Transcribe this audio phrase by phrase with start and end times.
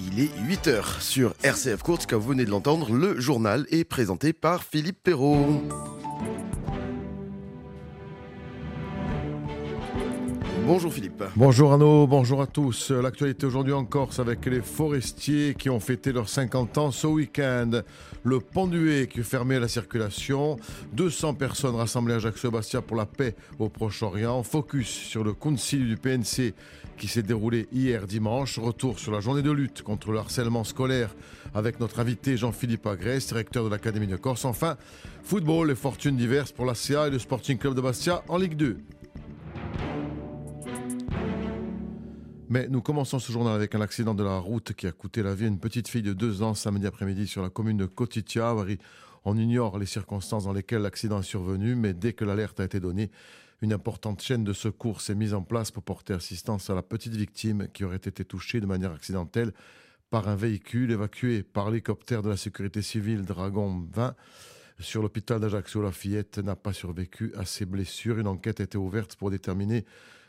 [0.00, 4.32] Il est 8h sur RCF Courte, comme vous venez de l'entendre, le journal est présenté
[4.32, 5.60] par Philippe Perrault.
[10.68, 11.24] Bonjour Philippe.
[11.34, 12.90] Bonjour Arnaud, bonjour à tous.
[12.90, 17.70] L'actualité aujourd'hui en Corse avec les forestiers qui ont fêté leurs 50 ans ce week-end.
[18.22, 20.58] Le pendué qui est fermé à la circulation.
[20.92, 24.42] 200 personnes rassemblées à Ajaccio-Bastia pour la paix au Proche-Orient.
[24.42, 26.52] Focus sur le concile du PNC
[26.98, 28.58] qui s'est déroulé hier dimanche.
[28.58, 31.14] Retour sur la journée de lutte contre le harcèlement scolaire
[31.54, 34.44] avec notre invité Jean-Philippe Agrès, directeur de l'Académie de Corse.
[34.44, 34.76] Enfin,
[35.22, 38.56] football et fortunes diverses pour la CA et le Sporting Club de Bastia en Ligue
[38.56, 38.76] 2.
[42.50, 45.34] Mais nous commençons ce journal avec un accident de la route qui a coûté la
[45.34, 48.56] vie à une petite fille de deux ans samedi après-midi sur la commune de Kotitia.
[49.26, 52.80] On ignore les circonstances dans lesquelles l'accident est survenu, mais dès que l'alerte a été
[52.80, 53.10] donnée,
[53.60, 57.14] une importante chaîne de secours s'est mise en place pour porter assistance à la petite
[57.14, 59.52] victime qui aurait été touchée de manière accidentelle
[60.08, 64.14] par un véhicule évacué par l'hélicoptère de la sécurité civile Dragon 20
[64.78, 65.82] sur l'hôpital d'Ajaccio.
[65.82, 68.18] La fillette n'a pas survécu à ses blessures.
[68.18, 69.84] Une enquête a été ouverte pour déterminer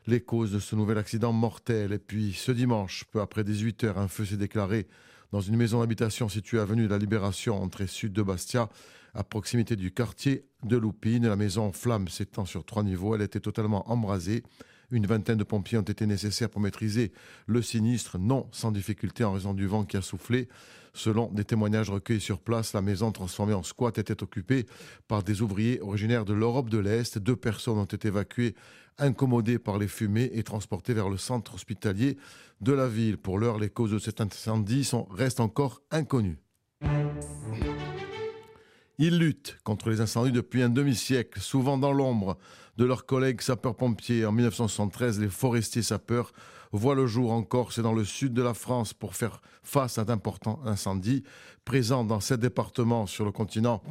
[0.10, 1.94] les causes de ce nouvel accident mortel.
[1.94, 4.88] Et puis ce dimanche, peu après 18 heures, un feu s'est déclaré
[5.32, 8.70] dans une maison d'habitation située avenue de la Libération, entrée sud de Bastia,
[9.14, 11.28] à proximité du quartier de Loupine.
[11.28, 13.16] La maison en flammes s'étend sur trois niveaux.
[13.16, 14.44] Elle était totalement embrasée.
[14.92, 17.12] Une vingtaine de pompiers ont été nécessaires pour maîtriser
[17.45, 20.48] le sinistre, non sans difficulté en raison du vent qui a soufflé.
[20.94, 24.66] Selon des témoignages recueillis sur place, la maison transformée en squat était occupée
[25.08, 27.20] par des ouvriers originaires de l'Europe de l'Est.
[27.20, 28.56] Deux personnes ont été évacuées,
[28.98, 32.17] incommodées par les fumées et transportées vers le centre hospitalier
[32.62, 33.17] de la ville.
[33.17, 36.40] Pour l'heure, les causes de cet incendie restent encore inconnues.
[39.02, 42.38] Ils luttent contre les incendies depuis un demi-siècle, souvent dans l'ombre
[42.78, 44.25] de leurs collègues sapeurs-pompiers.
[44.25, 46.33] En 1973, les forestiers sapeurs
[46.73, 49.97] voient le jour en Corse et dans le sud de la France pour faire face
[49.97, 51.23] à d'importants incendies.
[51.64, 53.81] Présents dans sept départements sur le continent,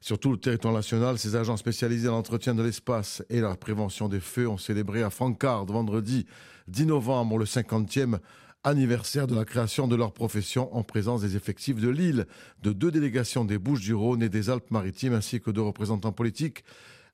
[0.00, 4.08] sur tout le territoire national, ces agents spécialisés dans l'entretien de l'espace et la prévention
[4.08, 6.26] des feux ont célébré à Francard vendredi
[6.66, 8.18] 10 novembre le 50e
[8.66, 12.26] anniversaire de la création de leur profession en présence des effectifs de Lille,
[12.64, 16.64] de deux délégations des Bouches-du-Rhône et des Alpes-Maritimes ainsi que de représentants politiques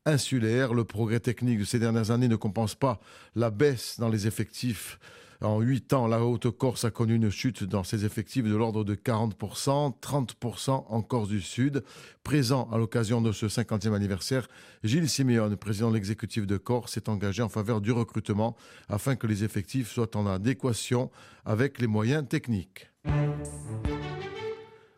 [0.06, 0.72] insulaires.
[0.72, 3.00] Le progrès technique de ces dernières années ne compense pas
[3.36, 4.98] la baisse dans les effectifs
[5.42, 8.94] en 8 ans, la Haute-Corse a connu une chute dans ses effectifs de l'ordre de
[8.94, 11.82] 40%, 30% en Corse du Sud.
[12.22, 14.48] Présent à l'occasion de ce 50e anniversaire,
[14.84, 18.56] Gilles Siméon, président de l'exécutif de Corse, s'est engagé en faveur du recrutement
[18.88, 21.10] afin que les effectifs soient en adéquation
[21.44, 22.88] avec les moyens techniques.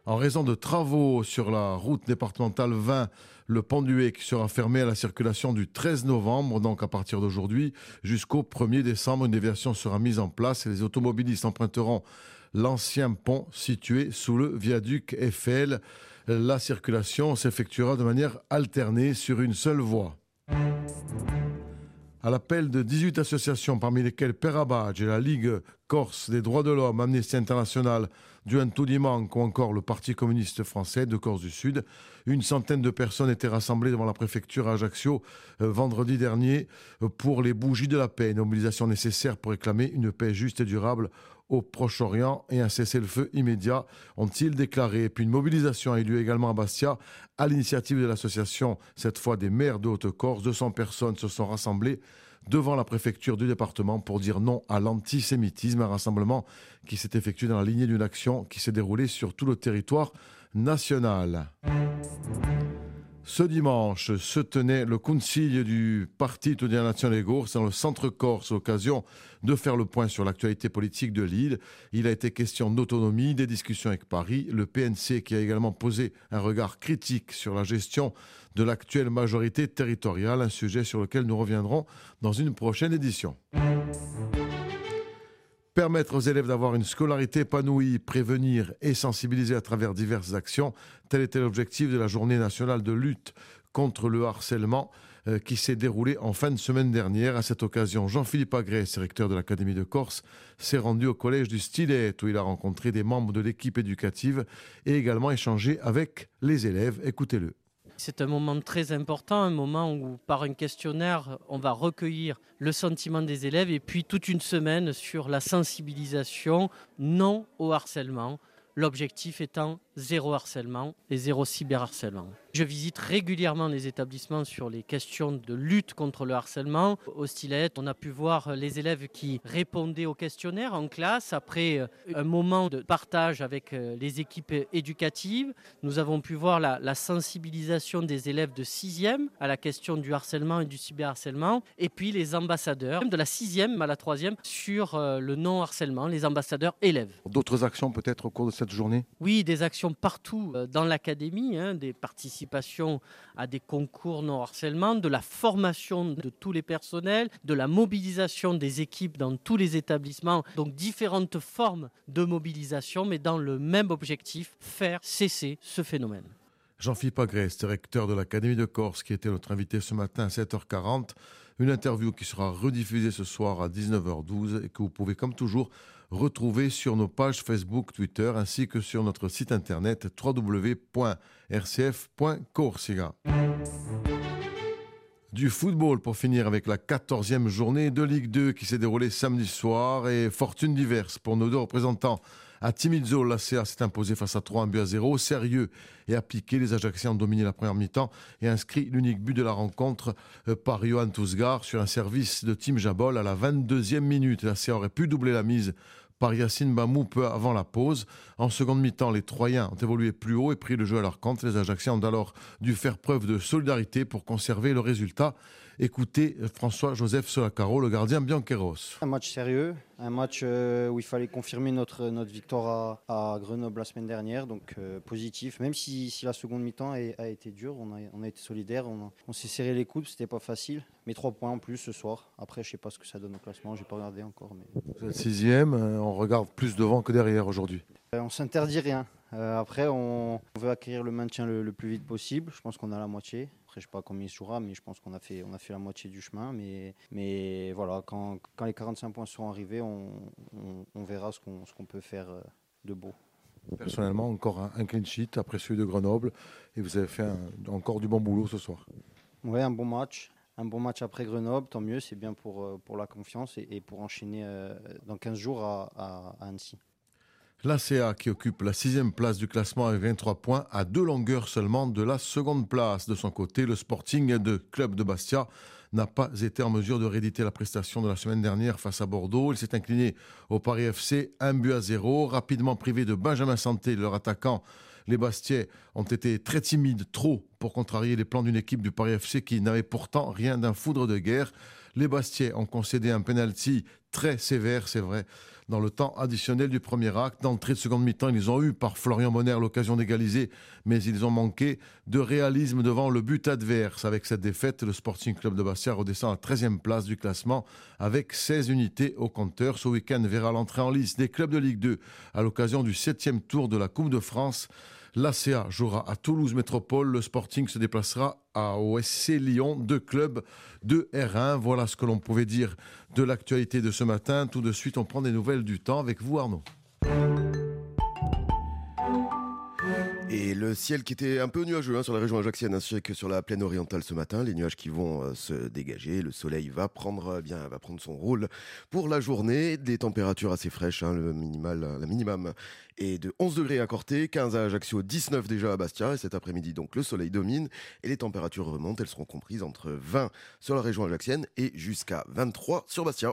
[0.06, 3.08] En raison de travaux sur la route départementale 20,
[3.46, 7.72] le pendué qui sera fermé à la circulation du 13 novembre, donc à partir d'aujourd'hui,
[8.02, 12.02] jusqu'au 1er décembre, une déviation sera mise en place et les automobilistes emprunteront
[12.52, 15.80] l'ancien pont situé sous le viaduc Eiffel.
[16.28, 20.18] La circulation s'effectuera de manière alternée sur une seule voie.
[22.24, 26.70] À l'appel de 18 associations, parmi lesquelles Perabadge et la Ligue Corse des droits de
[26.70, 28.08] l'homme, Amnesty International,
[28.46, 31.84] du ou encore le Parti communiste français de Corse du Sud.
[32.24, 35.20] Une centaine de personnes étaient rassemblées devant la préfecture à Ajaccio
[35.60, 36.66] euh, vendredi dernier
[37.02, 40.62] euh, pour les bougies de la paix, une mobilisation nécessaire pour réclamer une paix juste
[40.62, 41.10] et durable
[41.48, 43.84] au Proche-Orient et un cessez-le-feu immédiat,
[44.16, 45.08] ont-ils déclaré.
[45.08, 46.98] Puis une mobilisation a eu lieu également à Bastia,
[47.38, 50.42] à l'initiative de l'association, cette fois des maires de Haute-Corse.
[50.42, 52.00] 200 personnes se sont rassemblées
[52.48, 56.44] devant la préfecture du département pour dire non à l'antisémitisme, un rassemblement
[56.86, 60.12] qui s'est effectué dans la lignée d'une action qui s'est déroulée sur tout le territoire
[60.54, 61.50] national.
[63.26, 68.52] Ce dimanche se tenait le concile du Parti Italien National Corse dans le centre Corse,
[68.52, 69.02] occasion
[69.42, 71.58] de faire le point sur l'actualité politique de l'île.
[71.92, 76.12] Il a été question d'autonomie, des discussions avec Paris, le PNC qui a également posé
[76.30, 78.12] un regard critique sur la gestion
[78.56, 81.86] de l'actuelle majorité territoriale, un sujet sur lequel nous reviendrons
[82.20, 83.36] dans une prochaine édition.
[85.74, 90.72] Permettre aux élèves d'avoir une scolarité épanouie, prévenir et sensibiliser à travers diverses actions,
[91.08, 93.34] tel était l'objectif de la journée nationale de lutte
[93.72, 94.92] contre le harcèlement
[95.26, 97.34] euh, qui s'est déroulée en fin de semaine dernière.
[97.34, 100.22] À cette occasion, Jean-Philippe Agrès, directeur de l'Académie de Corse,
[100.58, 104.44] s'est rendu au collège du Stylet où il a rencontré des membres de l'équipe éducative
[104.86, 107.00] et également échangé avec les élèves.
[107.02, 107.52] Écoutez-le.
[107.96, 112.72] C'est un moment très important, un moment où par un questionnaire, on va recueillir le
[112.72, 118.40] sentiment des élèves et puis toute une semaine sur la sensibilisation non au harcèlement.
[118.74, 122.28] L'objectif étant zéro harcèlement et zéro cyberharcèlement.
[122.54, 126.98] Je visite régulièrement les établissements sur les questions de lutte contre le harcèlement.
[127.16, 131.78] Au stylet, on a pu voir les élèves qui répondaient aux questionnaires en classe après
[131.78, 135.52] euh, un moment de partage avec euh, les équipes éducatives.
[135.82, 140.60] Nous avons pu voir la, sensibilisation des élèves de 6e à la question du harcèlement
[140.60, 141.64] et du cyberharcèlement.
[141.76, 146.24] Et puis les ambassadeurs de la 6e à la 3e sur euh, le non-harcèlement, les
[146.24, 147.12] ambassadeurs élèves.
[147.26, 149.04] D'autres actions peut-être au cours de cette journée?
[149.18, 153.00] Oui, des actions partout dans l'académie, hein, des participations
[153.36, 158.54] à des concours non harcèlement, de la formation de tous les personnels, de la mobilisation
[158.54, 163.90] des équipes dans tous les établissements, donc différentes formes de mobilisation, mais dans le même
[163.90, 166.24] objectif, faire cesser ce phénomène.
[166.78, 171.10] Jean-Philippe Agreste, directeur de l'Académie de Corse, qui était notre invité ce matin à 7h40.
[171.60, 175.70] Une interview qui sera rediffusée ce soir à 19h12 et que vous pouvez, comme toujours,
[176.14, 183.12] retrouver sur nos pages Facebook, Twitter, ainsi que sur notre site internet www.rcf.corsiga.
[185.32, 189.48] Du football pour finir avec la 14e journée de Ligue 2 qui s'est déroulée samedi
[189.48, 192.20] soir et fortune diverse pour nos deux représentants.
[192.60, 195.18] À Timizzo, l'ACA s'est imposé face à 3 1 but à 0.
[195.18, 195.70] Sérieux
[196.08, 198.10] et appliqué, les Ajaxiens ont dominé la première mi-temps
[198.40, 200.14] et inscrit l'unique but de la rencontre
[200.48, 204.44] euh, par Johan Tousgar sur un service de Tim Jabol à la 22e minute.
[204.44, 205.74] L'ACA aurait pu doubler la mise
[206.18, 208.06] par Yacine Bamou peu avant la pause.
[208.38, 211.20] En seconde mi-temps, les Troyens ont évolué plus haut et pris le jeu à leur
[211.20, 211.42] compte.
[211.42, 215.34] Les Ajaxiens ont alors dû faire preuve de solidarité pour conserver le résultat.
[215.80, 218.76] Écoutez François-Joseph Solacaro, le gardien Bianqueros.
[219.02, 223.80] Un match sérieux, un match euh, où il fallait confirmer notre, notre victoire à, Grenoble
[223.80, 225.58] la semaine dernière, donc euh, positif.
[225.58, 229.32] Même si, la seconde mi-temps a, été dure, on a, on a été solidaire, on,
[229.32, 230.84] s'est serré les coudes, c'était pas facile.
[231.08, 232.30] Mais trois points en plus ce soir.
[232.38, 234.52] Après, je sais pas ce que ça donne au classement, j'ai pas regardé encore.
[234.54, 234.82] Mais...
[235.00, 237.82] Vous êtes sixième, euh, on regarde plus devant que derrière aujourd'hui.
[238.12, 239.06] on s'interdit rien.
[239.34, 242.52] Après, on, veut acquérir le maintien le plus vite possible.
[242.54, 243.48] Je pense qu'on a la moitié.
[243.64, 245.58] Après, je sais pas combien il jouera, mais je pense qu'on a fait, on a
[245.58, 246.52] fait la moitié du chemin.
[246.52, 250.12] Mais, mais voilà, quand, quand les 45 points seront arrivés, on,
[250.94, 252.40] on, verra ce qu'on, peut faire euh,
[252.84, 253.12] de beau.
[253.78, 256.32] Personnellement, encore un, clean sheet après celui de Grenoble.
[256.76, 257.26] Et vous avez fait
[257.66, 258.86] encore du bon boulot ce soir.
[259.42, 260.30] Oui, un bon match.
[260.56, 263.80] Un bon match après Grenoble, tant mieux, c'est bien pour, euh, pour la confiance et,
[263.80, 264.72] pour enchaîner euh,
[265.04, 266.78] dans 15 jours à, à Annecy.
[267.64, 271.86] L'ACA qui occupe la sixième place du classement avec 23 points à deux longueurs seulement
[271.86, 273.08] de la seconde place.
[273.08, 275.48] De son côté, le Sporting de Club de Bastia
[275.94, 279.06] n'a pas été en mesure de rééditer la prestation de la semaine dernière face à
[279.06, 279.50] Bordeaux.
[279.50, 280.14] Il s'est incliné
[280.50, 284.62] au Paris FC, un but à zéro, rapidement privé de Benjamin Santé, leur attaquant.
[285.06, 289.12] Les Bastiais ont été très timides, trop, pour contrarier les plans d'une équipe du Paris
[289.12, 291.50] FC qui n'avait pourtant rien d'un foudre de guerre.
[291.96, 295.26] Les Bastiais ont concédé un penalty très sévère, c'est vrai,
[295.68, 297.42] dans le temps additionnel du premier acte.
[297.42, 300.50] D'entrée de seconde mi-temps, ils ont eu par Florian Bonner l'occasion d'égaliser,
[300.84, 304.04] mais ils ont manqué de réalisme devant le but adverse.
[304.04, 307.64] Avec cette défaite, le Sporting Club de Bastia redescend à 13e place du classement
[308.00, 309.78] avec 16 unités au compteur.
[309.78, 311.98] Ce week-end verra l'entrée en lice des clubs de Ligue 2
[312.34, 314.68] à l'occasion du 7e tour de la Coupe de France.
[315.16, 317.06] L'ACA jouera à Toulouse Métropole.
[317.06, 320.42] Le Sporting se déplacera à OSC Lyon, deux clubs
[320.82, 321.56] de R1.
[321.56, 322.76] Voilà ce que l'on pouvait dire
[323.14, 324.48] de l'actualité de ce matin.
[324.48, 326.62] Tout de suite, on prend des nouvelles du temps avec vous, Arnaud.
[330.46, 333.14] Et le ciel qui était un peu nuageux hein, sur la région ajaxienne, ainsi que
[333.14, 336.68] sur la plaine orientale ce matin, les nuages qui vont euh, se dégager, le soleil
[336.68, 338.48] va prendre euh, bien, va prendre son rôle
[338.90, 342.52] pour la journée, des températures assez fraîches, hein, le minimal, la minimum
[342.98, 346.34] est de 11 degrés à Corté, 15 à Ajaccio, 19 déjà à Bastia, et cet
[346.34, 347.70] après-midi donc le soleil domine
[348.02, 350.28] et les températures remontent, elles seront comprises entre 20
[350.60, 353.32] sur la région ajaxienne et jusqu'à 23 sur Bastia.